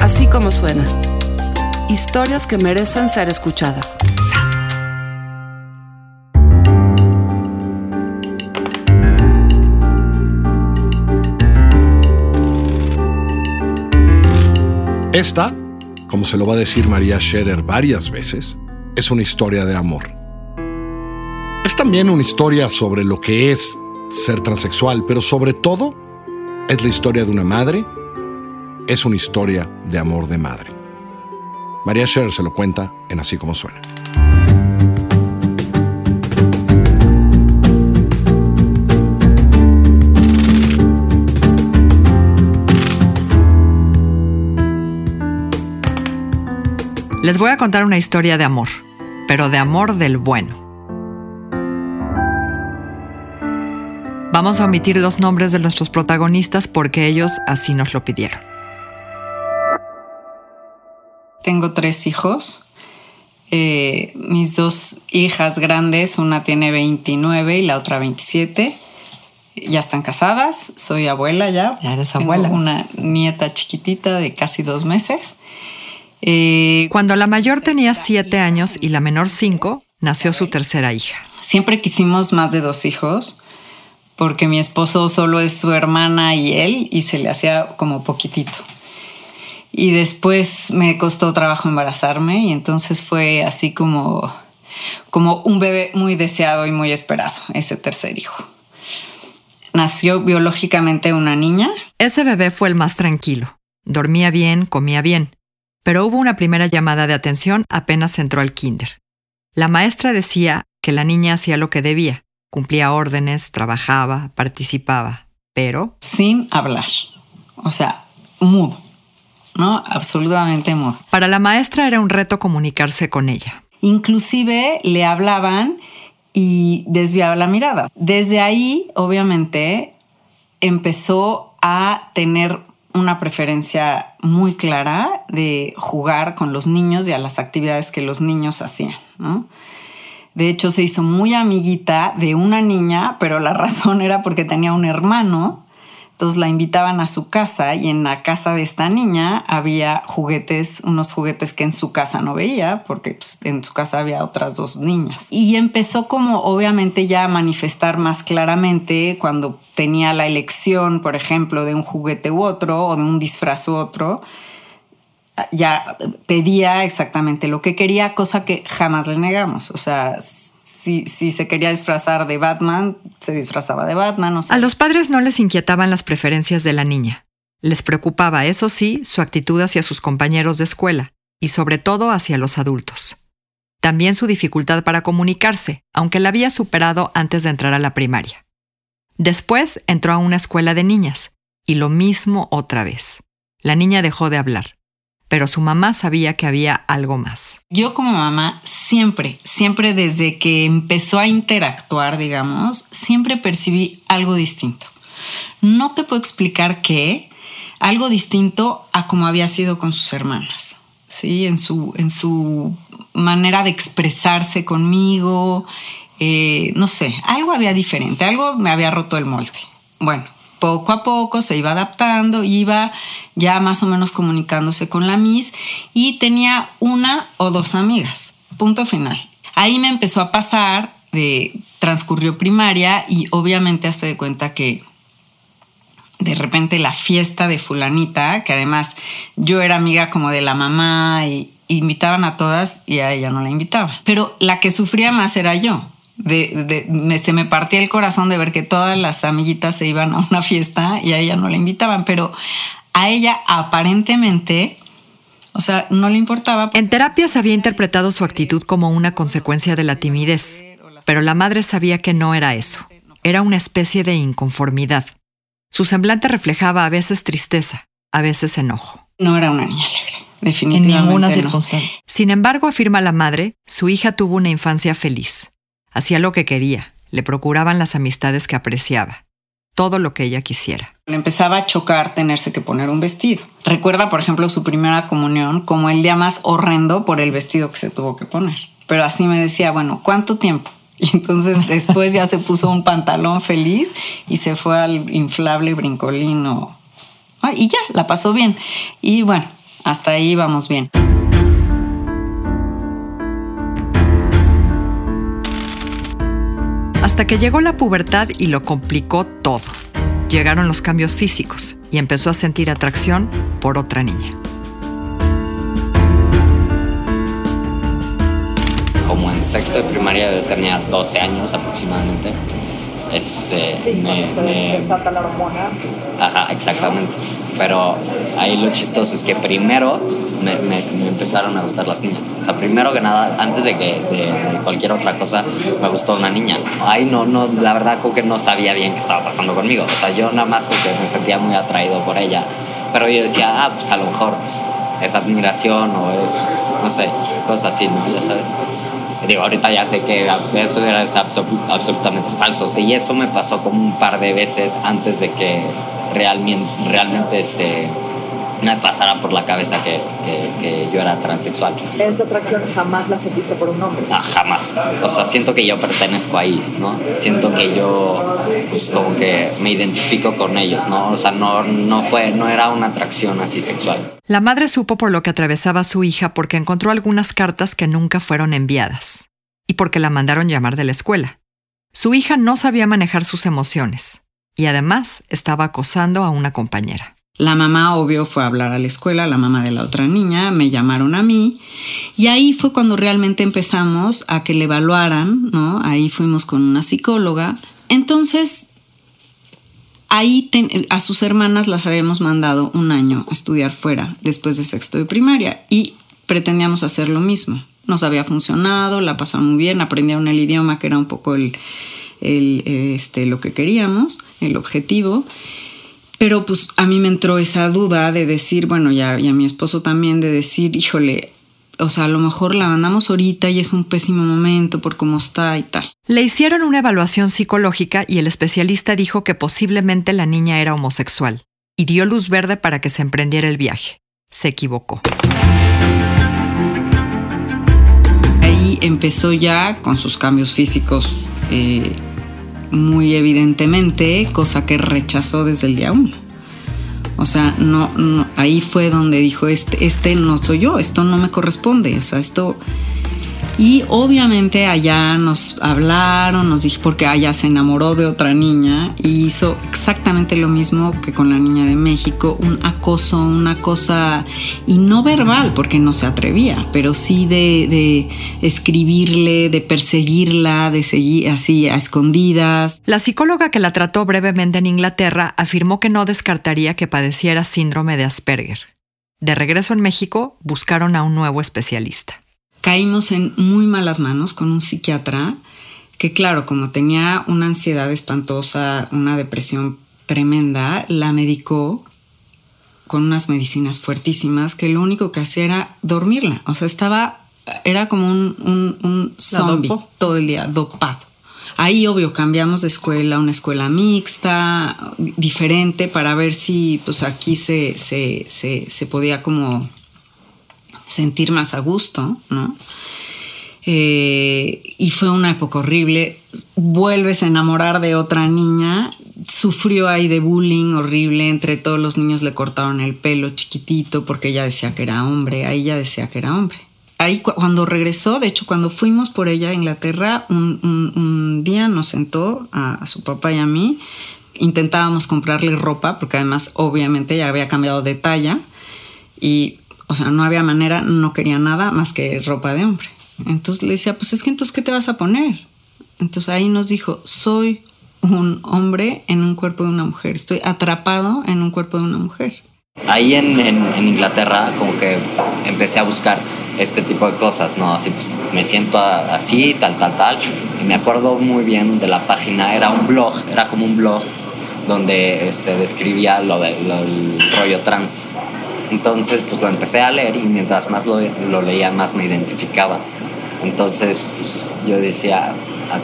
[0.00, 0.84] Así como suena.
[1.88, 3.96] Historias que merecen ser escuchadas.
[15.12, 15.54] Esta,
[16.08, 18.58] como se lo va a decir María Scherer varias veces,
[18.96, 20.02] es una historia de amor.
[21.64, 23.78] Es también una historia sobre lo que es
[24.10, 25.94] ser transexual, pero sobre todo
[26.68, 27.84] es la historia de una madre,
[28.86, 30.70] es una historia de amor de madre.
[31.84, 33.80] María Scherer se lo cuenta en Así como suena.
[47.22, 48.68] Les voy a contar una historia de amor,
[49.26, 50.62] pero de amor del bueno.
[54.30, 58.53] Vamos a omitir los nombres de nuestros protagonistas porque ellos así nos lo pidieron.
[61.44, 62.64] Tengo tres hijos.
[63.50, 68.74] Eh, mis dos hijas grandes, una tiene 29 y la otra 27.
[69.68, 71.78] Ya están casadas, soy abuela ya.
[71.82, 72.44] Ya eres abuela.
[72.44, 75.36] Tengo una nieta chiquitita de casi dos meses.
[76.22, 81.16] Eh, Cuando la mayor tenía siete años y la menor cinco, nació su tercera hija.
[81.42, 83.38] Siempre quisimos más de dos hijos
[84.16, 88.64] porque mi esposo solo es su hermana y él y se le hacía como poquitito.
[89.76, 94.32] Y después me costó trabajo embarazarme y entonces fue así como,
[95.10, 98.44] como un bebé muy deseado y muy esperado, ese tercer hijo.
[99.72, 101.68] Nació biológicamente una niña.
[101.98, 103.58] Ese bebé fue el más tranquilo.
[103.84, 105.36] Dormía bien, comía bien
[105.84, 109.00] pero hubo una primera llamada de atención apenas entró al kinder.
[109.54, 115.96] La maestra decía que la niña hacía lo que debía, cumplía órdenes, trabajaba, participaba, pero...
[116.00, 116.86] Sin hablar,
[117.56, 118.04] o sea,
[118.40, 118.80] mudo,
[119.56, 119.82] ¿no?
[119.86, 120.96] Absolutamente mudo.
[121.10, 123.64] Para la maestra era un reto comunicarse con ella.
[123.80, 125.78] Inclusive le hablaban
[126.32, 127.88] y desviaba la mirada.
[127.94, 129.92] Desde ahí, obviamente,
[130.60, 132.60] empezó a tener
[132.92, 138.20] una preferencia muy clara de jugar con los niños y a las actividades que los
[138.20, 138.94] niños hacían.
[140.34, 144.72] De hecho, se hizo muy amiguita de una niña, pero la razón era porque tenía
[144.72, 145.63] un hermano
[146.14, 150.80] entonces la invitaban a su casa y en la casa de esta niña había juguetes,
[150.84, 154.54] unos juguetes que en su casa no veía, porque pues, en su casa había otras
[154.54, 155.26] dos niñas.
[155.32, 161.64] Y empezó como obviamente ya a manifestar más claramente cuando tenía la elección, por ejemplo,
[161.64, 164.22] de un juguete u otro o de un disfraz u otro.
[165.50, 169.72] Ya pedía exactamente lo que quería, cosa que jamás le negamos.
[169.72, 170.16] O sea,
[170.84, 174.40] si, se quería disfrazar de Batman, se disfrazaba de Batman.
[174.48, 177.26] A los padres no les inquietaban las preferencias de la niña.
[177.62, 182.38] Les preocupaba, eso sí, su actitud hacia sus compañeros de escuela y sobre todo hacia
[182.38, 183.26] los adultos.
[183.80, 188.44] También su dificultad para comunicarse, aunque la había superado antes de entrar a la primaria.
[189.16, 191.32] Después entró a una escuela de niñas,
[191.66, 193.22] y lo mismo otra vez.
[193.60, 194.76] La niña dejó de hablar
[195.28, 197.60] pero su mamá sabía que había algo más.
[197.70, 204.86] Yo como mamá siempre, siempre desde que empezó a interactuar, digamos, siempre percibí algo distinto.
[205.60, 207.28] No te puedo explicar qué,
[207.80, 210.76] algo distinto a como había sido con sus hermanas,
[211.08, 211.46] ¿sí?
[211.46, 212.76] En su, en su
[213.12, 215.66] manera de expresarse conmigo,
[216.20, 219.58] eh, no sé, algo había diferente, algo me había roto el molde.
[219.98, 220.24] Bueno,
[220.64, 222.90] poco a poco se iba adaptando, iba
[223.34, 225.52] ya más o menos comunicándose con la Miss
[225.92, 228.36] y tenía una o dos amigas.
[228.56, 229.14] Punto final.
[229.54, 234.82] Ahí me empezó a pasar de transcurrió primaria y obviamente hasta de cuenta que
[236.18, 238.96] de repente la fiesta de fulanita, que además
[239.36, 243.42] yo era amiga como de la mamá y invitaban a todas y a ella no
[243.42, 244.00] la invitaba.
[244.04, 245.84] Pero la que sufría más era yo
[246.16, 250.18] de, se me partía el corazón de ver que todas las amiguitas se iban a
[250.30, 252.32] una fiesta y a ella no la invitaban, pero
[252.92, 254.76] a ella aparentemente,
[255.52, 256.70] o sea, no le importaba.
[256.74, 260.62] En terapia se había interpretado su actitud como una consecuencia de la timidez,
[261.04, 262.86] pero la madre sabía que no era eso,
[263.22, 265.06] era una especie de inconformidad.
[265.70, 269.08] Su semblante reflejaba a veces tristeza, a veces enojo.
[269.18, 270.98] No era una niña alegre, definitivamente.
[270.98, 272.00] En ninguna circunstancia.
[272.06, 275.53] Sin embargo, afirma la madre, su hija tuvo una infancia feliz
[275.94, 279.24] Hacía lo que quería, le procuraban las amistades que apreciaba,
[279.76, 280.96] todo lo que ella quisiera.
[281.06, 283.44] Le empezaba a chocar tenerse que poner un vestido.
[283.64, 287.78] Recuerda, por ejemplo, su primera comunión como el día más horrendo por el vestido que
[287.78, 288.58] se tuvo que poner.
[288.88, 290.70] Pero así me decía, bueno, ¿cuánto tiempo?
[290.96, 293.92] Y entonces después ya se puso un pantalón feliz
[294.28, 296.76] y se fue al inflable brincolino.
[297.56, 298.56] y ya, la pasó bien.
[299.00, 299.44] Y bueno,
[299.84, 300.90] Hasta ahí vamos bien.
[307.14, 309.62] Hasta que llegó la pubertad y lo complicó todo.
[310.28, 313.30] Llegaron los cambios físicos y empezó a sentir atracción
[313.60, 314.32] por otra niña.
[319.06, 322.32] Como en sexto de primaria tenía 12 años aproximadamente.
[323.14, 325.70] Este, Sí, cuando se desata la hormona.
[326.20, 327.12] Ajá, exactamente.
[327.56, 327.94] Pero
[328.38, 330.00] ahí lo chistoso es que primero
[330.42, 332.18] me, me- me empezaron a gustar las niñas.
[332.42, 334.16] O sea, primero que nada, antes de que de,
[334.52, 335.44] de cualquier otra cosa,
[335.80, 336.56] me gustó una niña.
[336.84, 339.84] Ahí no, no, la verdad como que no sabía bien qué estaba pasando conmigo.
[339.84, 342.42] O sea, yo nada más como que me sentía muy atraído por ella.
[342.92, 346.30] Pero yo decía, ah, pues a lo mejor pues, es admiración o es,
[346.82, 347.08] no sé,
[347.46, 348.04] cosas así, ¿no?
[348.12, 348.44] Ya sabes.
[349.26, 352.70] Digo, ahorita ya sé que eso era absolu- absolutamente falso.
[352.78, 355.62] Y eso me pasó como un par de veces antes de que
[356.14, 357.88] realmente, realmente este,
[358.62, 361.74] me pasara por la cabeza que, que- que yo era transexual.
[361.98, 364.04] Esa atracción jamás la sentiste por un hombre.
[364.10, 364.72] Ah, jamás.
[365.02, 366.98] O sea, siento que yo pertenezco ahí, ¿no?
[367.18, 368.38] Siento que yo,
[368.70, 371.10] pues como que me identifico con ellos, ¿no?
[371.10, 374.14] O sea, no, no fue, no era una atracción así sexual.
[374.26, 378.20] La madre supo por lo que atravesaba su hija porque encontró algunas cartas que nunca
[378.20, 379.28] fueron enviadas
[379.66, 381.40] y porque la mandaron llamar de la escuela.
[381.92, 384.22] Su hija no sabía manejar sus emociones
[384.56, 387.13] y además estaba acosando a una compañera.
[387.36, 390.52] La mamá, obvio, fue a hablar a la escuela, la mamá de la otra niña,
[390.52, 391.58] me llamaron a mí
[392.16, 395.80] y ahí fue cuando realmente empezamos a que le evaluaran, ¿no?
[395.82, 397.56] Ahí fuimos con una psicóloga.
[397.88, 398.66] Entonces,
[400.08, 400.48] ahí
[400.90, 405.04] a sus hermanas las habíamos mandado un año a estudiar fuera después de sexto de
[405.04, 405.94] primaria y
[406.26, 407.64] pretendíamos hacer lo mismo.
[407.88, 411.56] Nos había funcionado, la pasaron muy bien, aprendieron el idioma que era un poco el,
[412.20, 415.24] el, este, lo que queríamos, el objetivo.
[416.18, 419.44] Pero pues a mí me entró esa duda de decir, bueno, ya, y a mi
[419.44, 421.32] esposo también, de decir, híjole,
[421.78, 425.16] o sea, a lo mejor la mandamos ahorita y es un pésimo momento por cómo
[425.16, 425.90] está y tal.
[426.06, 431.42] Le hicieron una evaluación psicológica y el especialista dijo que posiblemente la niña era homosexual
[431.76, 433.98] y dio luz verde para que se emprendiera el viaje.
[434.30, 435.00] Se equivocó.
[438.42, 441.92] Ahí empezó ya con sus cambios físicos eh,
[442.74, 446.16] muy evidentemente, cosa que rechazó desde el día uno.
[447.16, 451.16] O sea, no, no, ahí fue donde dijo, este, este no soy yo, esto no
[451.16, 452.56] me corresponde, o sea, esto...
[453.56, 459.24] Y obviamente allá nos hablaron, nos dijo, porque allá se enamoró de otra niña y
[459.24, 464.24] hizo exactamente lo mismo que con la niña de México, un acoso, una cosa,
[464.66, 468.08] y no verbal, porque no se atrevía, pero sí de
[468.42, 472.82] escribirle, de perseguirla, de seguir así a escondidas.
[472.86, 477.96] La psicóloga que la trató brevemente en Inglaterra afirmó que no descartaría que padeciera síndrome
[477.96, 478.60] de Asperger.
[479.20, 482.23] De regreso en México, buscaron a un nuevo especialista.
[482.64, 485.36] Caímos en muy malas manos con un psiquiatra
[485.98, 489.76] que, claro, como tenía una ansiedad espantosa, una depresión
[490.06, 491.84] tremenda, la medicó
[492.86, 496.40] con unas medicinas fuertísimas que lo único que hacía era dormirla.
[496.46, 497.20] O sea, estaba,
[497.64, 498.34] era como un,
[498.82, 501.00] un, zombie todo el día, dopado.
[501.58, 507.36] Ahí, obvio, cambiamos de escuela a una escuela mixta, diferente, para ver si pues aquí
[507.36, 509.68] se, se, se, se podía como
[510.86, 512.54] sentir más a gusto, ¿no?
[513.66, 516.18] Eh, y fue una época horrible.
[516.56, 518.90] Vuelves a enamorar de otra niña.
[519.26, 521.28] Sufrió ahí de bullying horrible.
[521.28, 525.46] Entre todos los niños le cortaron el pelo chiquitito porque ella decía que era hombre.
[525.46, 526.58] Ahí ella decía que era hombre.
[526.98, 531.88] Ahí cu- cuando regresó, de hecho, cuando fuimos por ella a Inglaterra, un, día nos
[531.88, 533.78] sentó a su papá y a mí.
[534.34, 538.40] Intentábamos comprarle ropa porque además, obviamente, ya había cambiado de talla
[539.20, 539.58] y,
[539.94, 542.88] o sea, no había manera, no quería nada más que ropa de hombre.
[543.26, 545.36] Entonces le decía, pues es que entonces, ¿qué te vas a poner?
[546.00, 547.62] Entonces ahí nos dijo, soy
[548.00, 551.98] un hombre en un cuerpo de una mujer, estoy atrapado en un cuerpo de una
[551.98, 552.42] mujer.
[552.88, 553.38] Ahí en,
[553.78, 554.98] Inglaterra como que
[555.44, 556.18] empecé a buscar
[556.58, 557.72] este tipo de cosas, ¿no?
[557.72, 560.18] Así pues me siento así, tal, tal, tal.
[560.60, 564.02] Y me acuerdo muy bien de la página, era un blog, era como un blog
[564.66, 566.66] donde este, describía lo del
[567.38, 568.02] rollo trans.
[568.74, 571.00] Entonces pues lo empecé a leer y mientras más lo,
[571.30, 572.78] lo leía más me identificaba.
[573.42, 575.32] Entonces pues, yo decía,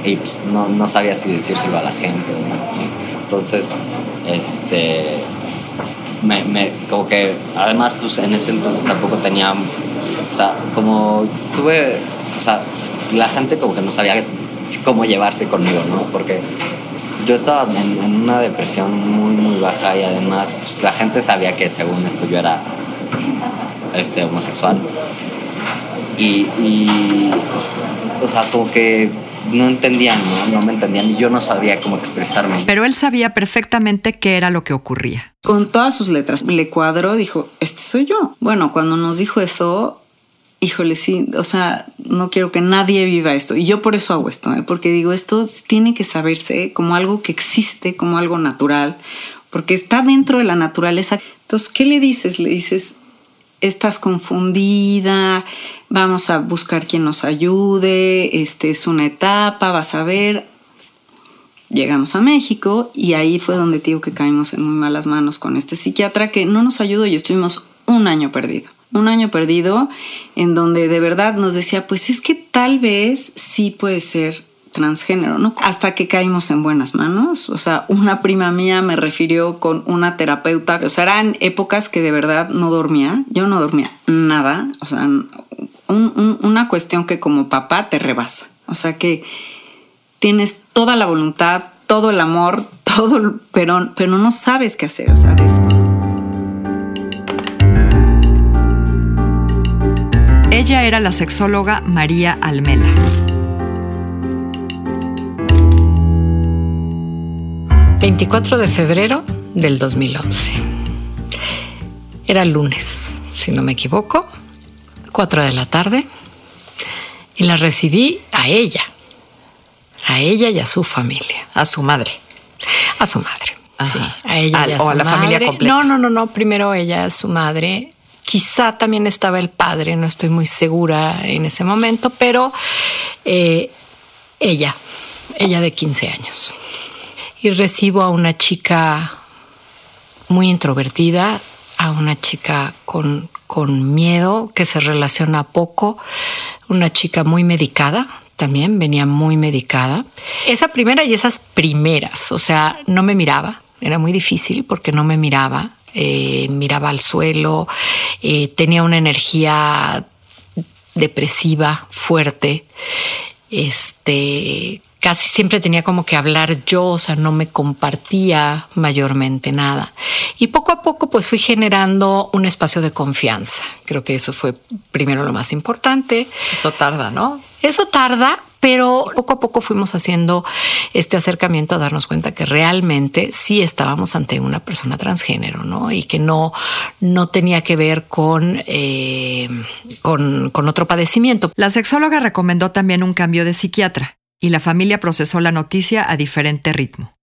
[0.04, 2.32] y pues no, no sabía si decírselo a la gente.
[2.48, 3.20] no.
[3.22, 3.68] Entonces,
[4.26, 5.04] este
[6.22, 11.24] me, como que además pues en ese entonces tampoco tenía o sea como
[11.56, 11.96] tuve
[12.38, 12.60] o sea
[13.14, 14.22] la gente como que no sabía
[14.84, 16.40] cómo llevarse conmigo no porque
[17.24, 21.56] yo estaba en, en una depresión muy muy baja y además pues, la gente sabía
[21.56, 22.60] que según esto yo era
[23.94, 24.78] este, homosexual.
[26.18, 29.10] Y, y pues, o sea, como que
[29.52, 30.60] no entendían, ¿no?
[30.60, 32.64] No me entendían y yo no sabía cómo expresarme.
[32.66, 35.34] Pero él sabía perfectamente qué era lo que ocurría.
[35.42, 38.36] Con todas sus letras, le cuadró, dijo, este soy yo.
[38.40, 40.02] Bueno, cuando nos dijo eso,
[40.60, 43.56] híjole, sí, o sea, no quiero que nadie viva esto.
[43.56, 44.62] Y yo por eso hago esto, ¿eh?
[44.62, 48.98] porque digo, esto tiene que saberse como algo que existe, como algo natural,
[49.48, 51.18] porque está dentro de la naturaleza.
[51.42, 52.38] Entonces, ¿qué le dices?
[52.38, 52.94] Le dices,
[53.60, 55.44] estás confundida,
[55.88, 60.46] vamos a buscar quien nos ayude, este es una etapa, vas a ver.
[61.68, 65.56] Llegamos a México y ahí fue donde digo que caímos en muy malas manos con
[65.56, 68.70] este psiquiatra que no nos ayudó y estuvimos un año perdido.
[68.92, 69.88] Un año perdido
[70.34, 75.38] en donde de verdad nos decía, pues es que tal vez sí puede ser transgénero,
[75.38, 75.54] ¿no?
[75.62, 77.48] Hasta que caímos en buenas manos.
[77.50, 80.80] O sea, una prima mía me refirió con una terapeuta.
[80.82, 83.24] O sea, eran épocas que de verdad no dormía.
[83.30, 84.68] Yo no dormía nada.
[84.80, 85.08] O sea,
[85.88, 88.46] una cuestión que como papá te rebasa.
[88.66, 89.24] O sea, que
[90.18, 95.10] tienes toda la voluntad, todo el amor, todo, pero, pero no sabes qué hacer.
[95.10, 95.34] O sea,
[100.52, 103.29] Ella era la sexóloga María Almela.
[108.10, 109.22] 24 de febrero
[109.54, 110.50] del 2011.
[112.26, 114.26] Era lunes, si no me equivoco,
[115.12, 116.04] 4 de la tarde,
[117.36, 118.82] y la recibí a ella,
[120.08, 121.46] a ella y a su familia.
[121.54, 122.10] A su madre.
[122.98, 123.56] A su madre.
[123.84, 125.72] Sí, a ella y a o a la familia completa.
[125.72, 126.26] No, no, no, no.
[126.26, 127.94] Primero ella, a su madre.
[128.24, 132.52] Quizá también estaba el padre, no estoy muy segura en ese momento, pero
[133.24, 133.70] eh,
[134.40, 134.74] ella,
[135.36, 136.52] ella de 15 años
[137.42, 139.18] y recibo a una chica
[140.28, 141.40] muy introvertida,
[141.76, 145.98] a una chica con, con miedo, que se relaciona poco,
[146.68, 148.06] una chica muy medicada,
[148.36, 150.04] también venía muy medicada.
[150.46, 155.04] Esa primera y esas primeras, o sea, no me miraba, era muy difícil porque no
[155.04, 157.66] me miraba, eh, miraba al suelo,
[158.22, 160.06] eh, tenía una energía
[160.94, 162.66] depresiva fuerte,
[163.50, 169.92] este, casi siempre tenía como que hablar yo, o sea, no me compartía mayormente nada.
[170.38, 173.64] Y poco a poco pues fui generando un espacio de confianza.
[173.86, 174.54] Creo que eso fue
[174.92, 176.28] primero lo más importante.
[176.52, 177.40] Eso tarda, ¿no?
[177.62, 180.44] Eso tarda, pero poco a poco fuimos haciendo
[180.92, 185.90] este acercamiento a darnos cuenta que realmente sí estábamos ante una persona transgénero, ¿no?
[185.90, 186.52] Y que no,
[187.00, 189.48] no tenía que ver con, eh,
[190.02, 191.52] con, con otro padecimiento.
[191.56, 196.16] La sexóloga recomendó también un cambio de psiquiatra y la familia procesó la noticia a
[196.16, 197.16] diferente ritmo.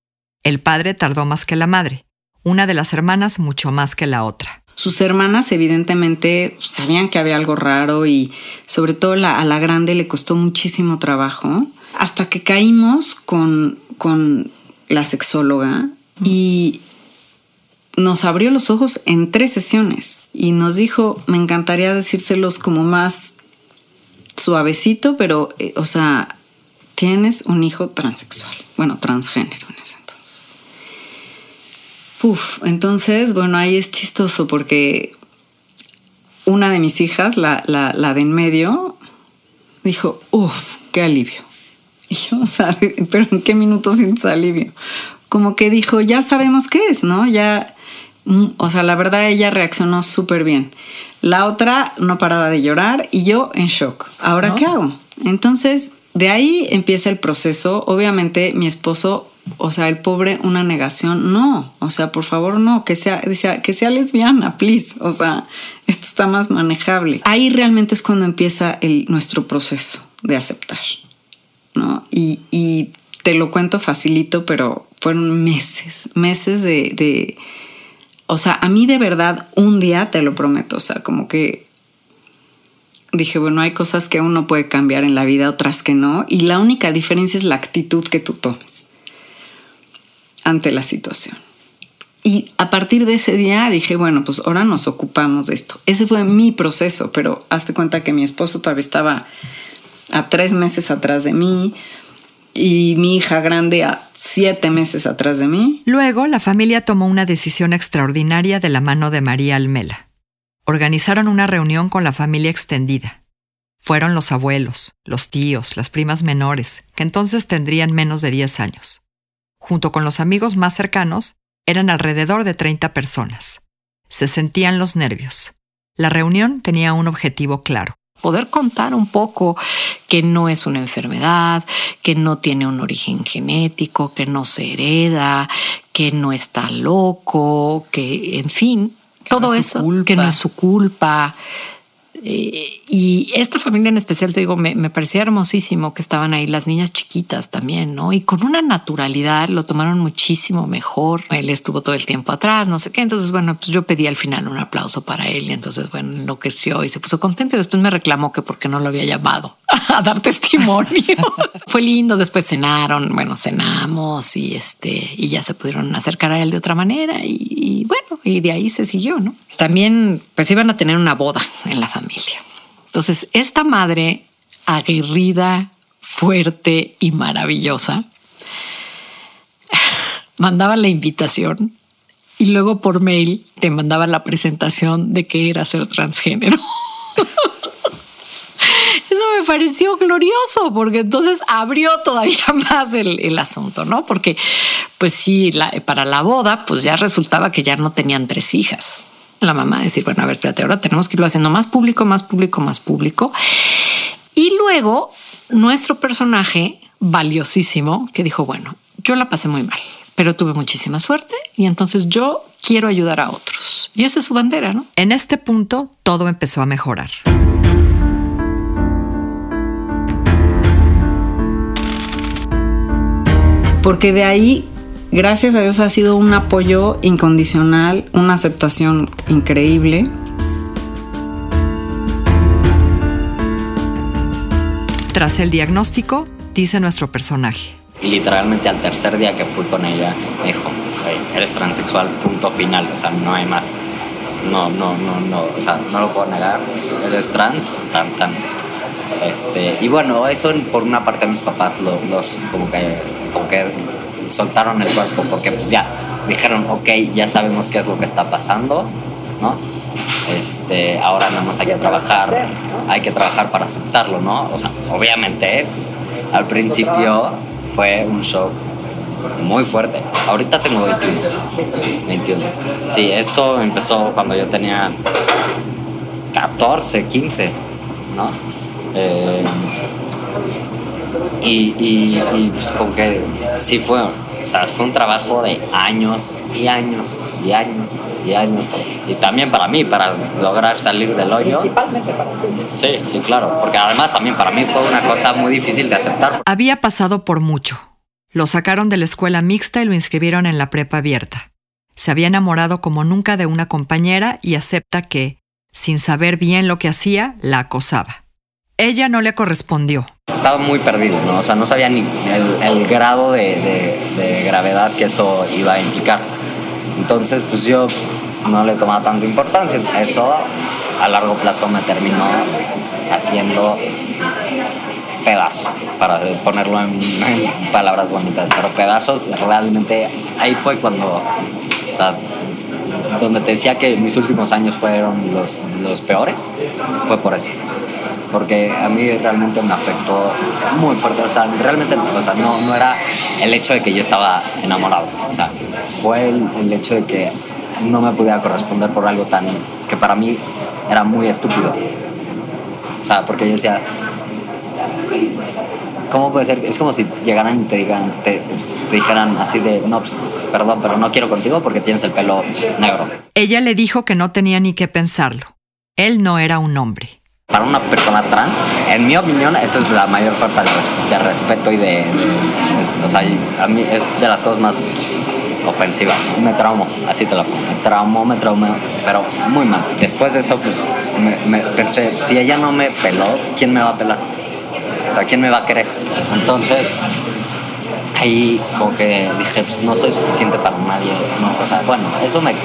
[0.43, 2.05] El padre tardó más que la madre,
[2.43, 4.63] una de las hermanas mucho más que la otra.
[4.75, 8.31] Sus hermanas evidentemente sabían que había algo raro y
[8.67, 14.51] sobre todo a la grande le costó muchísimo trabajo hasta que caímos con, con
[14.87, 15.89] la sexóloga
[16.23, 16.81] y
[17.97, 23.33] nos abrió los ojos en tres sesiones y nos dijo, me encantaría decírselos como más
[24.37, 26.36] suavecito, pero, eh, o sea,
[26.97, 30.45] tienes un hijo transexual, bueno, transgénero en ese entonces.
[32.23, 35.15] Uf, entonces, bueno, ahí es chistoso porque
[36.45, 38.97] una de mis hijas, la, la, de en medio,
[39.83, 41.39] dijo, uff, qué alivio.
[42.09, 42.75] Y yo, o sea,
[43.11, 44.73] pero ¿en qué minuto sientes alivio?
[45.29, 47.27] Como que dijo, ya sabemos qué es, ¿no?
[47.27, 47.75] Ya,
[48.25, 50.71] mm, o sea, la verdad ella reaccionó súper bien.
[51.21, 54.09] La otra no paraba de llorar y yo en shock.
[54.19, 54.97] ¿Ahora qué hago?
[55.23, 57.83] Entonces de ahí empieza el proceso.
[57.85, 61.31] Obviamente mi esposo, o sea, el pobre, una negación.
[61.31, 64.95] No, o sea, por favor, no, que sea, que sea lesbiana, please.
[64.99, 65.47] O sea,
[65.85, 67.21] esto está más manejable.
[67.23, 70.79] Ahí realmente es cuando empieza el, nuestro proceso de aceptar.
[71.75, 72.03] ¿no?
[72.11, 72.89] Y,
[73.23, 77.35] te lo cuento facilito, pero fueron meses, meses de, de,
[78.25, 81.66] o sea, a mí de verdad un día, te lo prometo, o sea, como que
[83.11, 86.41] dije, bueno, hay cosas que uno puede cambiar en la vida, otras que no, y
[86.41, 88.87] la única diferencia es la actitud que tú tomes
[90.43, 91.37] ante la situación.
[92.23, 95.79] Y a partir de ese día dije, bueno, pues ahora nos ocupamos de esto.
[95.85, 99.27] Ese fue mi proceso, pero hazte cuenta que mi esposo todavía estaba
[100.11, 101.73] a tres meses atrás de mí
[102.53, 105.81] y mi hija grande a siete meses atrás de mí.
[105.85, 110.06] Luego, la familia tomó una decisión extraordinaria de la mano de María Almela
[110.67, 113.23] organizaron una reunión con la familia extendida.
[113.79, 119.07] Fueron los abuelos, los tíos, las primas menores, que entonces tendrían menos de 10 años.
[119.59, 123.61] Junto con los amigos más cercanos, eran alrededor de 30 personas.
[124.09, 125.55] Se sentían los nervios.
[125.95, 127.95] La reunión tenía un objetivo claro.
[128.21, 129.55] Poder contar un poco
[130.09, 131.63] que no es una enfermedad,
[132.01, 135.49] que no tiene un origen genético, que no se hereda,
[135.93, 138.96] que no está loco, que, en fin,
[139.29, 141.35] todo eso, que no es su culpa.
[142.23, 146.47] Eh, y esta familia en especial, te digo, me, me, parecía hermosísimo que estaban ahí
[146.47, 148.11] las niñas chiquitas también, ¿no?
[148.11, 151.21] Y con una naturalidad lo tomaron muchísimo mejor.
[151.29, 153.01] Él estuvo todo el tiempo atrás, no sé qué.
[153.01, 156.83] Entonces, bueno, pues yo pedí al final un aplauso para él y entonces, bueno, enloqueció
[156.83, 159.57] y se puso contento y después me reclamó que porque no lo había llamado
[159.89, 161.15] a dar testimonio.
[161.67, 166.51] Fue lindo, después cenaron, bueno, cenamos y este, y ya se pudieron acercar a él
[166.51, 169.35] de otra manera y, bueno, y de ahí se siguió, ¿no?
[169.57, 172.41] También, pues iban a tener una boda en la familia.
[172.85, 174.25] Entonces, esta madre
[174.65, 178.05] aguerrida, fuerte y maravillosa
[180.37, 181.77] mandaba la invitación
[182.37, 186.57] y luego por mail te mandaba la presentación de que era ser transgénero.
[189.09, 192.37] Eso me pareció glorioso porque entonces abrió todavía
[192.69, 194.05] más el, asunto, ¿no?
[194.05, 194.37] Porque,
[194.97, 195.51] pues sí,
[195.85, 199.05] para la boda, pues ya resultaba que ya no tenían tres hijas
[199.39, 202.23] la mamá decir, bueno, a ver, espérate, ahora tenemos que irlo haciendo más público, más
[202.23, 203.31] público, más público.
[204.33, 205.11] Y luego
[205.49, 209.79] nuestro personaje valiosísimo que dijo, bueno, yo la pasé muy mal,
[210.15, 213.91] pero tuve muchísima suerte y entonces yo quiero ayudar a otros.
[213.93, 214.85] Y esa es su bandera, ¿no?
[214.95, 217.11] En este punto todo empezó a mejorar.
[223.87, 224.67] Porque de ahí
[225.13, 230.03] gracias a Dios ha sido un apoyo incondicional, una aceptación increíble.
[235.13, 237.75] Tras el diagnóstico, dice nuestro personaje.
[238.01, 240.69] Y literalmente al tercer día que fui con ella, me dijo,
[241.33, 243.67] eres transexual, punto final, o sea, no hay más.
[244.51, 246.59] No, no, no, no, o sea, no lo puedo negar,
[247.05, 248.31] eres trans, tan, tan.
[249.23, 252.97] Este, y bueno, eso por una parte a mis papás los, como que,
[253.37, 253.65] como que
[254.29, 255.87] soltaron el cuerpo porque pues ya
[256.27, 258.85] dijeron, ok, ya sabemos qué es lo que está pasando,
[259.41, 259.55] ¿no?
[260.37, 262.47] Este, ahora nada más hay que trabajar,
[262.89, 264.49] hay que trabajar para aceptarlo, ¿no?
[264.53, 265.95] O sea, obviamente, pues,
[266.33, 267.29] al principio
[267.75, 268.51] fue un shock
[269.41, 269.99] muy fuerte.
[270.27, 272.07] Ahorita tengo 21.
[272.07, 272.41] 21.
[272.89, 274.91] Sí, esto empezó cuando yo tenía
[276.33, 277.51] 14, 15,
[278.15, 278.29] ¿no?
[278.93, 279.43] Eh,
[281.47, 283.21] y, y, pues como que
[283.59, 284.11] sí fue, o
[284.43, 286.21] sea, fue un trabajo de años
[286.53, 287.05] y años
[287.43, 287.87] y años
[288.25, 288.65] y años.
[289.07, 291.59] Y también para mí, para lograr salir del hoyo.
[291.59, 292.47] Principalmente para ti.
[292.73, 296.41] Sí, sí, claro, porque además también para mí fue una cosa muy difícil de aceptar.
[296.45, 297.79] Había pasado por mucho.
[298.31, 301.51] Lo sacaron de la escuela mixta y lo inscribieron en la prepa abierta.
[301.95, 305.39] Se había enamorado como nunca de una compañera y acepta que,
[305.71, 308.26] sin saber bien lo que hacía, la acosaba.
[308.79, 310.05] Ella no le correspondió.
[310.31, 311.39] Estaba muy perdido, ¿no?
[311.39, 312.05] O sea, no sabía ni
[312.61, 316.19] el, grado de, gravedad que eso iba a implicar.
[316.99, 317.87] Entonces, pues yo
[318.47, 319.81] no le tomaba tanta importancia.
[319.99, 320.31] Eso
[321.01, 322.23] a largo plazo me terminó
[323.11, 323.79] haciendo
[325.25, 326.99] pedazos, para ponerlo en,
[327.71, 330.07] palabras bonitas, pero pedazos realmente
[330.39, 332.15] ahí fue cuando, o sea,
[333.19, 336.47] donde te decía que mis últimos años fueron los, los peores,
[337.07, 337.49] fue por eso
[338.31, 340.31] porque a mí realmente me afectó
[340.79, 341.21] muy fuerte.
[341.23, 342.95] O sea, realmente o sea, no, no era
[343.41, 345.07] el hecho de que yo estaba enamorado.
[345.29, 345.51] O sea,
[346.01, 347.31] fue el, el hecho de que
[347.83, 349.45] no me pudiera corresponder por algo tan
[349.87, 350.37] que para mí
[350.89, 351.73] era muy estúpido.
[353.03, 353.81] O sea, porque yo decía,
[356.11, 356.65] ¿cómo puede ser?
[356.65, 358.41] Es como si llegaran y te digan, te,
[358.89, 360.15] te dijeran así de, no, pues,
[360.51, 362.43] perdón, pero no quiero contigo porque tienes el pelo
[362.79, 363.07] negro.
[363.33, 365.45] Ella le dijo que no tenía ni que pensarlo.
[365.95, 367.16] Él no era un hombre
[367.47, 368.53] para una persona trans,
[368.89, 370.63] en mi opinión, eso es la mayor falta
[371.09, 372.03] de, respeto y de,
[373.03, 373.21] o sea,
[373.61, 374.83] a mí es de las cosas más
[375.65, 376.15] ofensivas.
[376.41, 377.57] Me traumo, así te lo pongo.
[377.57, 379.81] Me traumó, me traumó, pero muy mal.
[379.99, 380.93] Después de eso, pues
[381.47, 383.25] me, pensé, si ella no me peló,
[383.57, 384.17] ¿quién me va a pelar?
[385.07, 385.87] O sea, ¿quién me va a querer?
[386.33, 387.01] Entonces,
[388.17, 391.11] ahí como que dije, pues no soy suficiente para nadie.
[391.39, 392.55] No, o sea, bueno, eso me,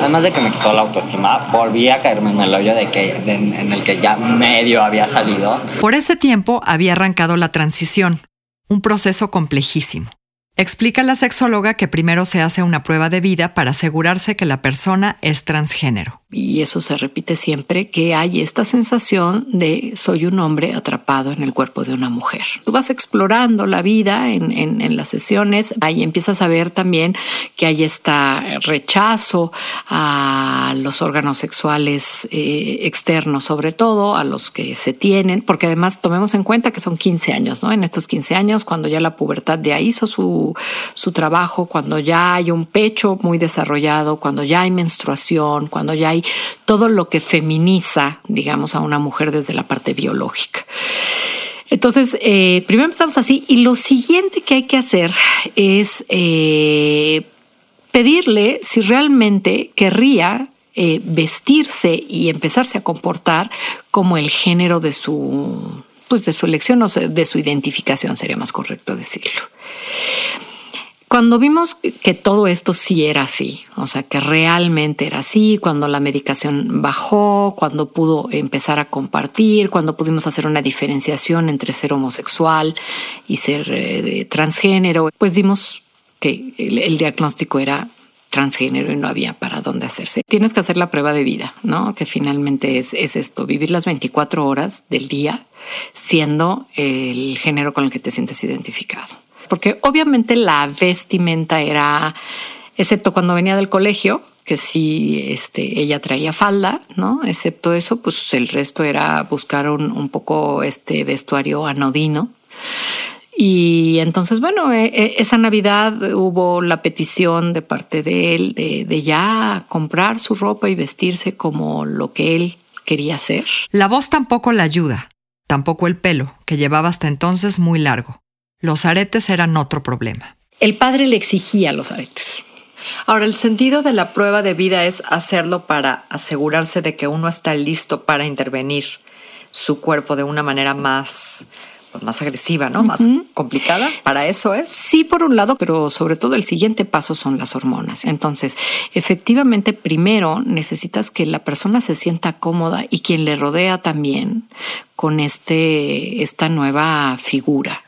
[0.00, 3.16] además de que me quitó la autoestima, volví a caerme en el hoyo de que,
[3.26, 5.60] en el que ya medio había salido.
[5.80, 8.20] Por ese tiempo había arrancado la transición,
[8.68, 10.10] un proceso complejísimo.
[10.56, 14.60] Explica la sexóloga que primero se hace una prueba de vida para asegurarse que la
[14.60, 16.19] persona es transgénero.
[16.32, 21.42] Y eso se repite siempre, que hay esta sensación de soy un hombre atrapado en
[21.42, 22.42] el cuerpo de una mujer.
[22.64, 27.14] Tú vas explorando la vida en, en, las sesiones, ahí empiezas a ver también
[27.56, 28.12] que hay este
[28.60, 29.50] rechazo
[29.88, 36.00] a los órganos sexuales eh, externos, sobre todo a los que se tienen, porque además
[36.00, 37.72] tomemos en cuenta que son 15 años, ¿no?
[37.72, 40.54] En estos 15 años, cuando ya la pubertad ya hizo su,
[40.94, 46.10] su trabajo, cuando ya hay un pecho muy desarrollado, cuando ya hay menstruación, cuando ya
[46.10, 46.19] hay
[46.64, 50.64] todo lo que feminiza, digamos, a una mujer desde la parte biológica.
[51.70, 55.12] Entonces, eh, primero empezamos así y lo siguiente que hay que hacer
[55.54, 57.22] es eh,
[57.92, 63.50] pedirle si realmente querría eh, vestirse y empezarse a comportar
[63.90, 68.50] como el género de su, pues de su elección o de su identificación, sería más
[68.50, 69.42] correcto decirlo.
[71.10, 75.88] Cuando vimos que todo esto sí era así, o sea, que realmente era así, cuando
[75.88, 81.92] la medicación bajó, cuando pudo empezar a compartir, cuando pudimos hacer una diferenciación entre ser
[81.94, 82.76] homosexual
[83.26, 85.82] y ser eh, transgénero, pues vimos
[86.20, 87.88] que el, diagnóstico era
[88.28, 90.22] transgénero y no había para dónde hacerse.
[90.28, 91.92] Tienes que hacer la prueba de vida, ¿no?
[91.96, 95.44] Que finalmente es, es, esto, vivir las 24 horas del día
[95.92, 99.18] siendo el género con el que te sientes identificado
[99.50, 102.14] porque obviamente la vestimenta era,
[102.76, 107.20] excepto cuando venía del colegio, que sí, este, ella traía falda, ¿no?
[107.24, 112.30] Excepto eso, pues el resto era buscar un, poco este vestuario anodino.
[113.36, 118.84] Y entonces, bueno, e, e, esa Navidad hubo la petición de parte de él de,
[118.84, 123.46] de, ya comprar su ropa y vestirse como lo que él quería hacer.
[123.72, 125.10] La voz tampoco la ayuda,
[125.48, 128.19] tampoco el pelo, que llevaba hasta entonces muy largo.
[128.60, 130.36] Los aretes eran otro problema.
[130.60, 132.44] El padre le exigía los aretes.
[133.06, 137.28] Ahora, el sentido de la prueba de vida es hacerlo para asegurarse de que uno
[137.28, 138.84] está listo para intervenir
[139.50, 141.48] su cuerpo de una manera más,
[141.90, 142.82] pues, más agresiva, ¿no?
[142.82, 143.00] Más
[143.32, 143.88] complicada.
[144.02, 144.70] ¿Para eso es?
[144.70, 148.04] Sí, por un lado, pero sobre todo el siguiente paso son las hormonas.
[148.04, 148.56] Entonces,
[148.92, 154.48] efectivamente, primero necesitas que la persona se sienta cómoda y quien le rodea también
[154.96, 157.84] con este, esta nueva figura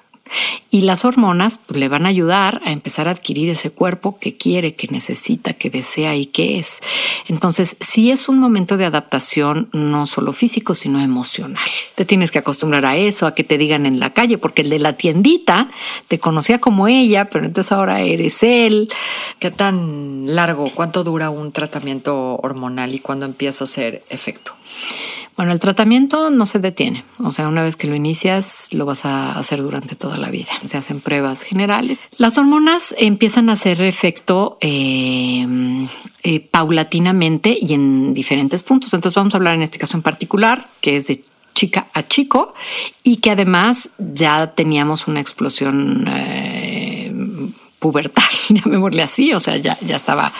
[0.71, 4.37] y las hormonas pues, le van a ayudar a empezar a adquirir ese cuerpo que
[4.37, 6.81] quiere, que necesita, que desea y que es.
[7.29, 11.69] Entonces, sí es un momento de adaptación no solo físico, sino emocional.
[11.95, 14.71] Te tienes que acostumbrar a eso, a que te digan en la calle, porque el
[14.71, 15.71] de la tiendita
[16.09, 18.89] te conocía como ella, pero entonces ahora eres él.
[19.39, 24.53] ¿Qué tan largo, cuánto dura un tratamiento hormonal y cuándo empieza a hacer efecto?
[25.37, 27.05] Bueno, el tratamiento no se detiene.
[27.19, 30.51] O sea, una vez que lo inicias, lo vas a hacer durante toda la vida.
[30.65, 32.01] Se hacen pruebas generales.
[32.19, 35.47] Las hormonas empiezan a hacer efecto eh,
[36.23, 38.93] eh, paulatinamente y en diferentes puntos.
[38.93, 42.55] Entonces vamos a hablar en este caso en particular, que es de chica a chico
[43.03, 46.62] y que además ya teníamos una explosión eh,
[47.83, 50.33] pubertal, llamémosle así, o sea, ya, ya estaba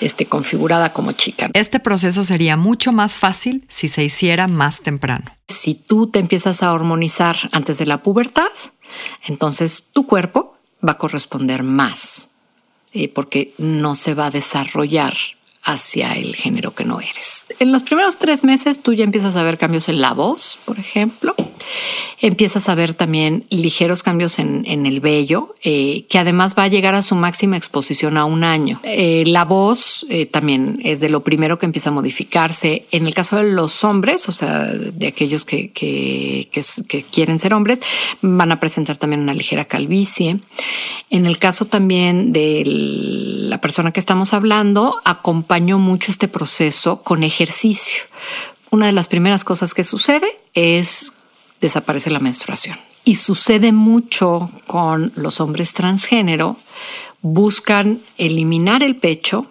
[0.00, 1.50] este, configurada como chica.
[1.52, 5.24] Este proceso sería mucho más fácil si se hiciera más temprano.
[5.48, 8.52] Si tú te empiezas a hormonizar antes de la pubertad,
[9.26, 12.28] entonces tu cuerpo va a corresponder más,
[12.92, 15.14] eh, porque no se va a desarrollar
[15.64, 17.46] hacia el género que no eres.
[17.58, 20.78] En los primeros tres meses tú ya empiezas a ver cambios en la voz, por
[20.78, 21.34] ejemplo.
[22.20, 26.94] Empiezas a ver también ligeros cambios en, el vello, eh, que además va a llegar
[26.94, 28.80] a su máxima exposición a un año.
[28.82, 32.86] Eh, la voz eh, también es de lo primero que empieza a modificarse.
[32.90, 35.70] En el caso de los hombres, o sea, de aquellos que,
[37.12, 37.80] quieren ser hombres,
[38.20, 40.38] van a presentar también una ligera calvicie.
[41.10, 45.00] En el caso también de la persona que estamos hablando,
[45.48, 48.02] acompañó mucho este proceso con ejercicio.
[48.70, 51.14] Una de las primeras cosas que sucede es
[51.62, 52.76] desaparece la menstruación.
[53.02, 56.58] Y sucede mucho con los hombres transgénero,
[57.22, 59.46] buscan eliminar el pecho,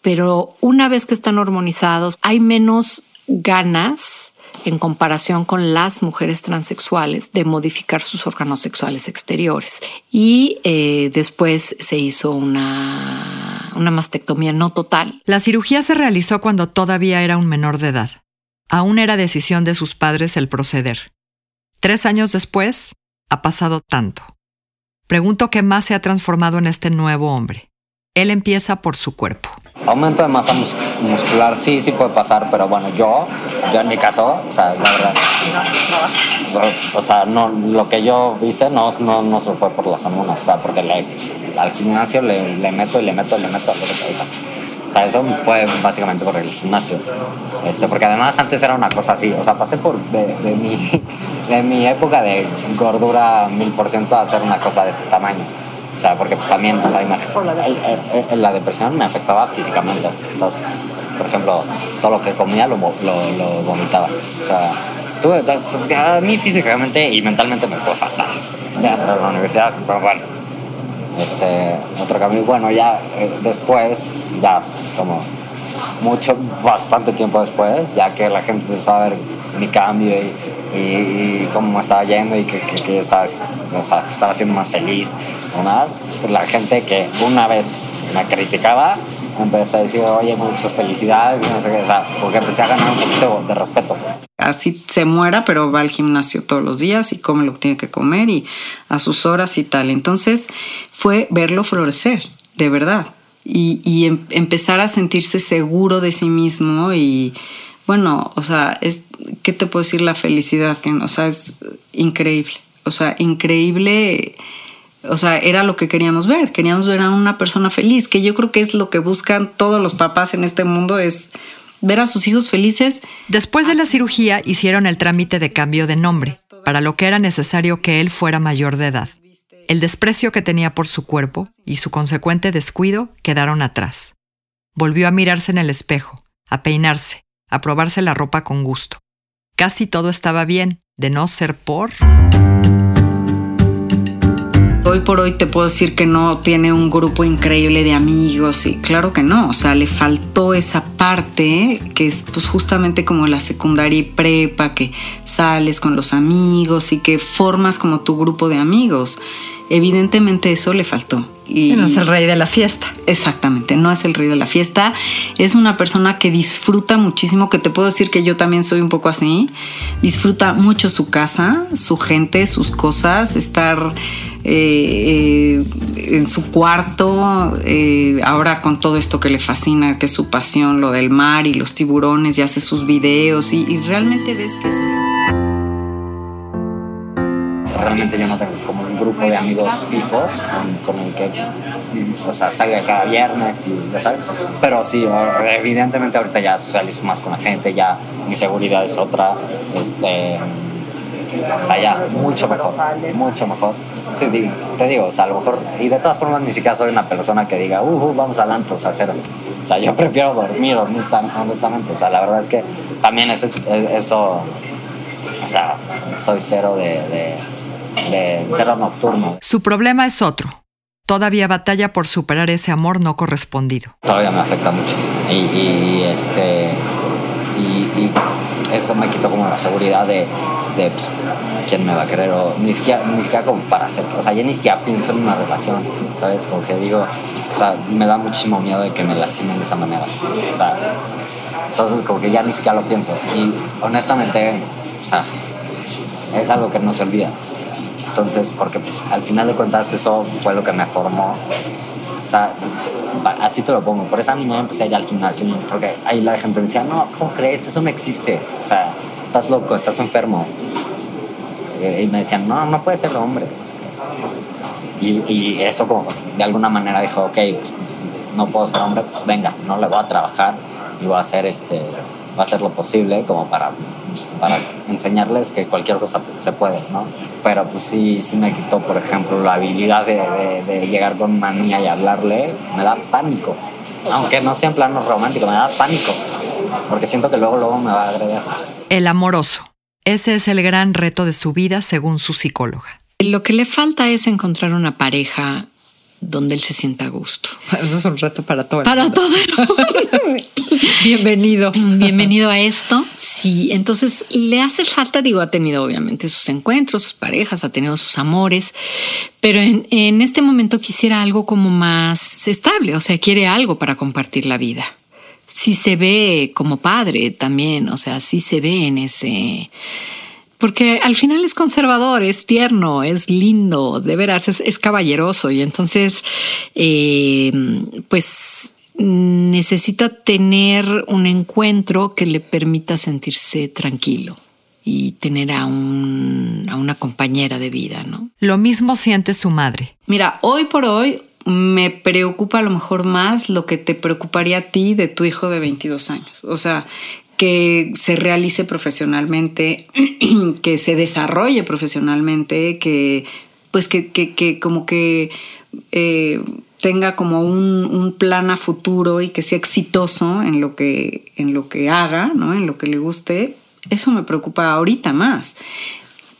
[0.00, 4.23] pero una vez que están hormonizados hay menos ganas
[4.64, 9.80] en comparación con las mujeres transexuales de modificar sus órganos sexuales exteriores.
[10.10, 15.22] Y eh, después se hizo una, una mastectomía no total.
[15.24, 18.10] La cirugía se realizó cuando todavía era un menor de edad.
[18.68, 21.12] Aún era decisión de sus padres el proceder.
[21.80, 22.94] Tres años después,
[23.30, 24.22] ha pasado tanto.
[25.06, 27.70] Pregunto qué más se ha transformado en este nuevo hombre.
[28.14, 29.50] Él empieza por su cuerpo.
[29.86, 33.26] Aumento de masa muscular sí, sí puede pasar, pero bueno, yo,
[33.72, 35.14] yo en mi caso, o sea, la verdad,
[36.94, 40.40] o sea, no, lo que yo hice no, no, no se fue por las hormonas,
[40.40, 41.06] o sea, porque le,
[41.58, 44.14] al gimnasio le, le, meto y le meto y le meto a lo que
[44.94, 46.98] sea, eso fue básicamente por el gimnasio.
[47.66, 49.32] Este, porque además antes era una cosa así.
[49.32, 50.76] O sea, pasé por de, de mi,
[51.48, 52.46] de mi época de
[52.78, 55.44] gordura mil por ciento a hacer una cosa de este tamaño.
[55.94, 57.02] O sea, porque pues también, o sea,
[58.32, 60.08] la depresión me afectaba físicamente.
[60.32, 60.60] Entonces,
[61.16, 61.62] por ejemplo,
[62.00, 64.08] todo lo que comía lo, lo, lo vomitaba.
[64.40, 64.72] O sea,
[65.22, 65.42] tuve,
[65.96, 68.26] a mí físicamente y mentalmente me fue fatal.
[68.76, 70.20] O sea, a la universidad, pero bueno,
[71.18, 72.44] este, otro cambio.
[72.44, 74.10] Bueno, ya eh, después,
[74.42, 74.60] ya
[74.96, 75.20] como
[76.00, 79.16] mucho, bastante tiempo después, ya que la gente empezó a ver
[79.58, 80.14] mi cambio
[80.74, 85.12] y, cómo me estaba yendo y que, que, estaba, o siendo más feliz
[85.62, 88.96] más, pues la gente que una vez me criticaba
[89.38, 93.54] empecé a decir, oye, muchas felicidades, o sea, porque empecé a ganar un poquito de
[93.54, 93.96] respeto.
[94.36, 97.76] Así se muera, pero va al gimnasio todos los días y come lo que tiene
[97.76, 98.44] que comer y
[98.88, 99.90] a sus horas y tal.
[99.90, 100.48] Entonces
[100.92, 102.24] fue verlo florecer,
[102.56, 103.06] de verdad,
[103.44, 107.34] y, y em, empezar a sentirse seguro de sí mismo y,
[107.86, 109.02] bueno, o sea, es,
[109.42, 110.00] ¿qué te puedo decir?
[110.00, 111.54] La felicidad, que, o sea, es
[111.92, 112.54] increíble,
[112.84, 114.36] o sea, increíble
[115.08, 118.34] o sea, era lo que queríamos ver, queríamos ver a una persona feliz, que yo
[118.34, 121.30] creo que es lo que buscan todos los papás en este mundo, es
[121.80, 123.02] ver a sus hijos felices.
[123.28, 127.18] Después de la cirugía hicieron el trámite de cambio de nombre, para lo que era
[127.18, 129.08] necesario que él fuera mayor de edad.
[129.66, 134.14] El desprecio que tenía por su cuerpo y su consecuente descuido quedaron atrás.
[134.74, 138.98] Volvió a mirarse en el espejo, a peinarse, a probarse la ropa con gusto.
[139.56, 141.92] Casi todo estaba bien, de no ser por
[144.94, 148.76] hoy por hoy te puedo decir que no tiene un grupo increíble de amigos y
[148.76, 153.40] claro que no, o sea, le faltó esa parte que es pues justamente como la
[153.40, 154.92] secundaria y prepa, que
[155.24, 159.18] sales con los amigos y que formas como tu grupo de amigos.
[159.70, 161.26] Evidentemente eso le faltó.
[161.46, 162.92] Y no es el rey de la fiesta.
[163.06, 164.94] Exactamente, no es el rey de la fiesta.
[165.36, 168.88] Es una persona que disfruta muchísimo, que te puedo decir que yo también soy un
[168.88, 169.50] poco así.
[170.00, 173.94] Disfruta mucho su casa, su gente, sus cosas, estar
[174.46, 175.64] eh,
[175.96, 180.28] eh, en su cuarto, eh, ahora con todo esto que le fascina, que es su
[180.28, 184.68] pasión, lo del mar y los tiburones, y hace sus videos y, realmente ves que
[184.68, 184.74] es
[187.78, 190.42] Realmente yo no tengo como un grupo de amigos fijos
[190.84, 191.30] con, el que
[192.28, 194.20] o sea, salga cada viernes y ya sabes.
[194.60, 195.06] Pero sí,
[195.58, 199.34] evidentemente ahorita ya socializo más con la gente, ya mi seguridad es otra.
[199.74, 200.38] Este,
[201.60, 202.72] o sea, ya mucho mejor,
[203.14, 203.74] mucho mejor.
[204.12, 204.26] Sí,
[204.78, 207.08] te digo, o sea, a lo mejor, y de todas formas ni siquiera soy una
[207.08, 209.14] persona que diga, uh, uh vamos al antro, o sea, cero.
[209.62, 211.92] O sea, yo prefiero dormir, honestamente.
[211.92, 212.62] O sea, la verdad es que
[213.02, 214.40] también es, eso,
[215.42, 215.76] o sea,
[216.18, 217.36] soy cero de,
[218.10, 219.38] de cero nocturno.
[219.40, 220.64] Su problema es otro.
[221.06, 223.96] Todavía batalla por superar ese amor no correspondido.
[224.00, 224.94] Todavía me afecta mucho.
[225.30, 226.70] Y, y este.
[227.58, 228.10] Y, y
[228.72, 230.26] eso me quitó como la seguridad de,
[230.76, 231.08] de pues,
[231.68, 234.32] quién me va a querer o ni siquiera, ni siquiera como para hacer, o sea,
[234.32, 235.82] ya ni siquiera pienso en una relación,
[236.18, 236.42] ¿sabes?
[236.42, 237.06] Como que digo,
[237.52, 240.76] o sea, me da muchísimo miedo de que me lastimen de esa manera, o sea,
[241.68, 243.52] entonces como que ya ni siquiera lo pienso y
[243.82, 244.60] honestamente,
[245.00, 245.24] o sea,
[246.34, 247.30] es algo que no se olvida.
[248.14, 251.34] Entonces, porque pues, al final de cuentas eso fue lo que me formó.
[252.24, 252.54] O sea,
[253.40, 254.04] así te lo pongo.
[254.04, 257.32] Por esa niña empecé a ir al gimnasio porque ahí la gente decía, no, ¿cómo
[257.32, 257.66] crees?
[257.66, 258.40] Eso no existe.
[258.60, 258.92] O sea,
[259.26, 260.46] estás loco, estás enfermo.
[261.80, 263.46] Eh, y me decían, no, no puede ser hombre.
[265.00, 267.74] Y, y eso como de alguna manera dijo, ok, pues
[268.36, 270.54] no puedo ser hombre, pues venga, no le voy a trabajar
[271.00, 271.82] y voy a hacer este,
[272.38, 273.72] va a hacer lo posible como para,
[274.44, 274.58] para
[274.90, 277.06] enseñarles que cualquier cosa se puede, ¿no?
[277.42, 281.50] Pero pues sí, sí me quitó, por ejemplo, la habilidad de, de, llegar con una
[281.50, 283.56] niña y hablarle, me da pánico.
[284.12, 286.12] Aunque no sea en plano romántico, me da pánico.
[286.90, 288.38] Porque siento que luego, luego me va a agredir.
[288.90, 289.64] El amoroso.
[290.04, 293.00] Ese es el gran reto de su vida según su psicóloga.
[293.18, 295.68] Lo que le falta es encontrar una pareja
[296.20, 297.50] donde él se sienta a gusto.
[297.82, 298.82] Eso es un reto para todo.
[298.82, 299.28] para todo.
[301.04, 301.72] Bienvenido.
[301.74, 303.04] Bienvenido a esto.
[303.16, 307.96] Sí, entonces le hace falta, digo, ha tenido obviamente sus encuentros, sus parejas, ha tenido
[307.96, 308.74] sus amores,
[309.40, 313.96] pero en, en este momento quisiera algo como más estable, o sea, quiere algo para
[313.96, 314.84] compartir la vida
[315.54, 319.70] sí se ve como padre también, o sea, sí se ve en ese...
[320.64, 326.24] Porque al final es conservador, es tierno, es lindo, de veras, es, caballeroso y entonces,
[326.74, 327.52] eh,
[328.08, 334.38] pues necesita tener un encuentro que le permita sentirse tranquilo
[334.82, 338.30] y tener a, un, a una compañera de vida, ¿no?
[338.38, 339.98] Lo mismo siente su madre.
[340.06, 344.62] Mira, hoy por hoy me preocupa a lo mejor más lo que te preocuparía a
[344.62, 346.44] ti de tu hijo de 22 años.
[346.44, 346.86] O sea,
[347.44, 349.86] que se realice profesionalmente,
[350.62, 353.26] que se desarrolle profesionalmente, que
[353.70, 355.28] pues que, que, como que
[355.92, 356.40] eh,
[356.80, 361.52] tenga como un, un, plan a futuro y que sea exitoso en lo que, en
[361.52, 362.54] lo que haga, ¿no?
[362.54, 363.56] en lo que le guste,
[363.90, 365.56] eso me preocupa ahorita más.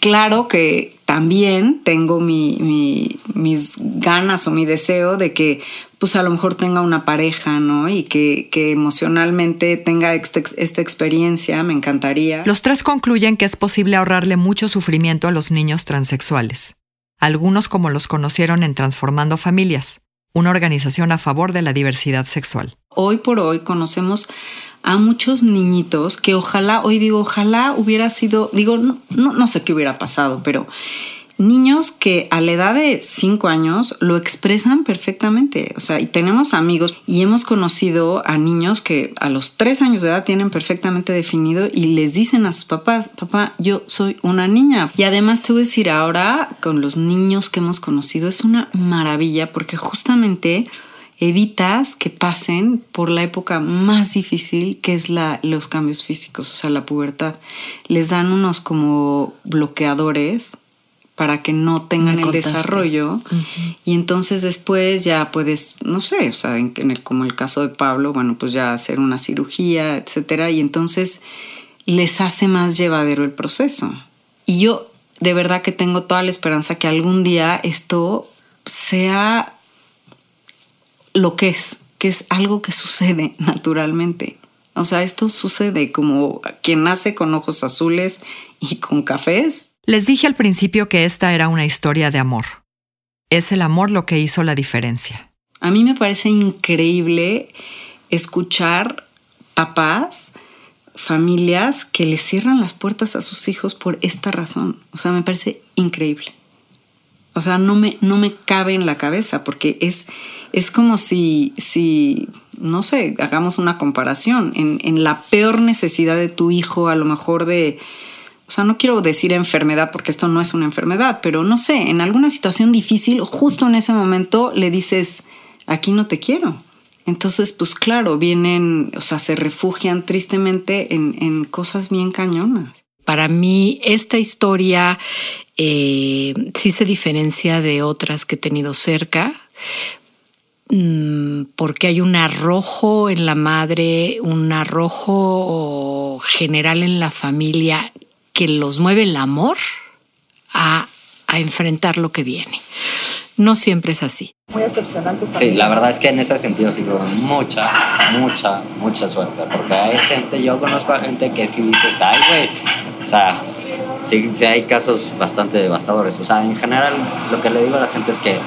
[0.05, 5.63] Claro que también tengo mis ganas o mi deseo de que
[5.99, 7.89] pues a lo mejor tenga una pareja, ¿no?
[7.89, 12.43] Y que, emocionalmente tenga esta, esta experiencia, me encantaría.
[12.45, 16.77] Los tres concluyen que es posible ahorrarle mucho sufrimiento a los niños transexuales,
[17.19, 20.03] algunos como los conocieron en Transformando Familias,
[20.35, 22.73] una organización a favor de la diversidad sexual.
[22.91, 24.29] Hoy por hoy conocemos
[24.83, 29.73] a muchos niñitos que ojalá, hoy digo, ojalá hubiera sido, digo, no, no, sé qué
[29.73, 30.67] hubiera pasado, pero
[31.39, 35.75] niños que a la edad de 5 años lo expresan perfectamente.
[35.77, 40.03] O sea, y tenemos amigos y hemos conocido a niños que a los 3 años
[40.03, 44.49] de edad tienen perfectamente definido y les dicen a sus papás, papá, yo soy una
[44.49, 44.91] niña.
[44.97, 48.69] Y además te voy a decir ahora, con los niños que hemos conocido, es una
[48.73, 50.67] maravilla porque justamente
[51.21, 56.55] evitas que pasen por la época más difícil que es la, los cambios físicos, o
[56.55, 57.37] sea, la pubertad.
[57.87, 60.59] Les dan unos como bloqueadores
[61.15, 63.21] para que no tengan el desarrollo
[63.85, 67.69] y entonces después ya puedes, no sé, o sea, en, el, como el caso de
[67.69, 71.21] Pablo, bueno, pues ya hacer una cirugía, etcétera, y entonces
[71.87, 73.93] les hace más llevadero el proceso.
[74.45, 78.29] Y yo de verdad que tengo toda la esperanza que algún día esto
[78.67, 79.55] sea
[81.13, 84.39] lo que es, que es algo que sucede naturalmente.
[84.75, 88.21] O sea, esto sucede como quien nace con ojos azules
[88.59, 89.69] y con cafés.
[89.87, 92.45] Les dije al principio que esta era una historia de amor.
[93.31, 95.31] Es el amor lo que hizo la diferencia.
[95.61, 97.53] A mí me parece increíble
[98.11, 99.07] escuchar
[99.55, 100.33] papás,
[100.95, 104.81] familias que le cierran las puertas a sus hijos por esta razón.
[104.93, 106.35] O sea, me parece increíble.
[107.35, 110.07] O sea, no me, no me cabe en la cabeza porque es,
[110.53, 114.53] es como si, si, no sé, hagamos una comparación.
[114.55, 117.81] En, en la peor necesidad de tu hijo, a lo mejor de,
[118.55, 122.01] sea, no quiero decir enfermedad porque esto no es una enfermedad, pero no sé, en
[122.01, 125.25] alguna situación difícil, justo en ese momento le dices,
[125.67, 126.57] aquí no te quiero.
[127.07, 132.85] Entonces, pues claro, vienen, o sea, se refugian tristemente en, en cosas bien cañonas.
[133.05, 134.99] Para mí, esta historia
[135.57, 139.35] eh, sí se diferencia de otras que he tenido cerca,
[140.71, 147.93] mm, porque hay un arrojo en la madre, un arrojo general en la familia
[148.35, 149.57] que los mueve el amor
[150.53, 150.89] a,
[151.29, 152.61] a enfrentar lo que viene.
[153.37, 154.33] No siempre es así.
[154.53, 155.27] Muy excepcionante.
[155.39, 157.71] Sí, la verdad es que en ese sentido sí creo mucha,
[158.19, 159.43] mucha, mucha suerte.
[159.51, 162.51] Porque hay gente, yo conozco a gente que sí dices, ay, güey.
[163.03, 163.41] O sea,
[164.03, 166.19] sí, sí hay casos bastante devastadores.
[166.21, 166.93] O sea, en general,
[167.31, 168.39] lo que le digo a la gente es que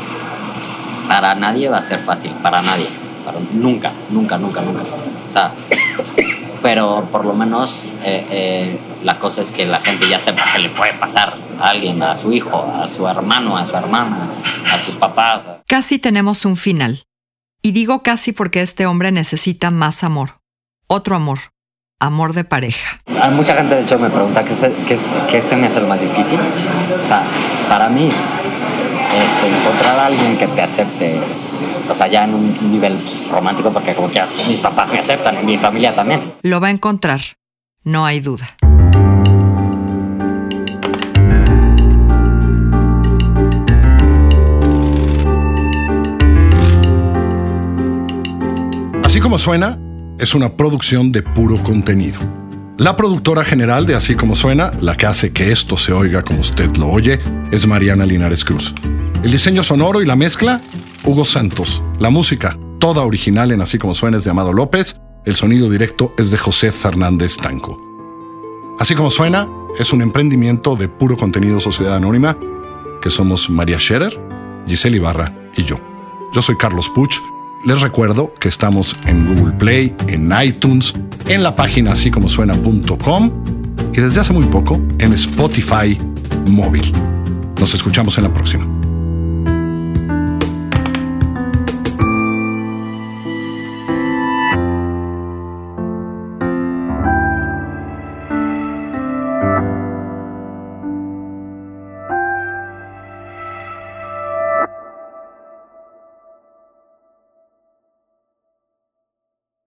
[1.08, 2.88] para nadie va a ser fácil, para nadie.
[3.26, 4.82] Para, nunca, nunca, nunca, nunca.
[5.30, 5.54] O sea,
[6.62, 10.60] pero por lo menos eh, eh, la cosa es que la gente ya sepa que
[10.60, 14.30] le puede pasar a alguien, a su hijo, a su hermano, a su hermana,
[14.74, 15.44] a sus papás.
[15.68, 17.04] Casi tenemos un final.
[17.62, 20.40] Y digo casi porque este hombre necesita más amor.
[20.88, 21.40] Otro amor.
[22.00, 23.02] Amor de pareja.
[23.22, 24.98] Hay mucha gente, de hecho, me pregunta qué se, qué,
[25.30, 26.40] qué se me hace lo más difícil.
[26.40, 27.24] O sea,
[27.68, 28.12] para mí,
[29.26, 31.20] este, encontrar a alguien que te acepte
[31.90, 35.00] o sea, ya en un nivel pues, romántico, porque como quieras, pues, mis papás me
[35.00, 36.22] aceptan, mi familia también.
[36.44, 37.22] Lo va a encontrar,
[37.84, 38.48] no hay duda.
[49.04, 49.80] Así como suena,
[50.20, 52.20] es una producción de puro contenido.
[52.78, 56.42] La productora general de Así como suena, la que hace que esto se oiga como
[56.42, 57.20] usted lo oye,
[57.52, 58.76] es Mariana Linares Cruz.
[59.24, 60.62] El diseño sonoro y la mezcla,
[61.08, 61.82] Hugo Santos.
[62.00, 65.00] La música, toda original en Así como suena, es de Amado López.
[65.24, 67.80] El sonido directo es de José Fernández Tanco.
[68.78, 69.48] Así como suena,
[69.80, 72.38] es un emprendimiento de puro contenido Sociedad Anónima,
[73.02, 74.20] que somos María Scherer,
[74.68, 75.78] Giselle Ibarra y yo.
[76.34, 77.16] Yo soy Carlos Puch.
[77.66, 80.94] Les recuerdo que estamos en Google Play, en iTunes,
[81.28, 83.32] en la página así como suena.com
[83.94, 85.98] y desde hace muy poco en Spotify
[86.50, 86.92] móvil.
[87.60, 88.77] Nos escuchamos en la próxima.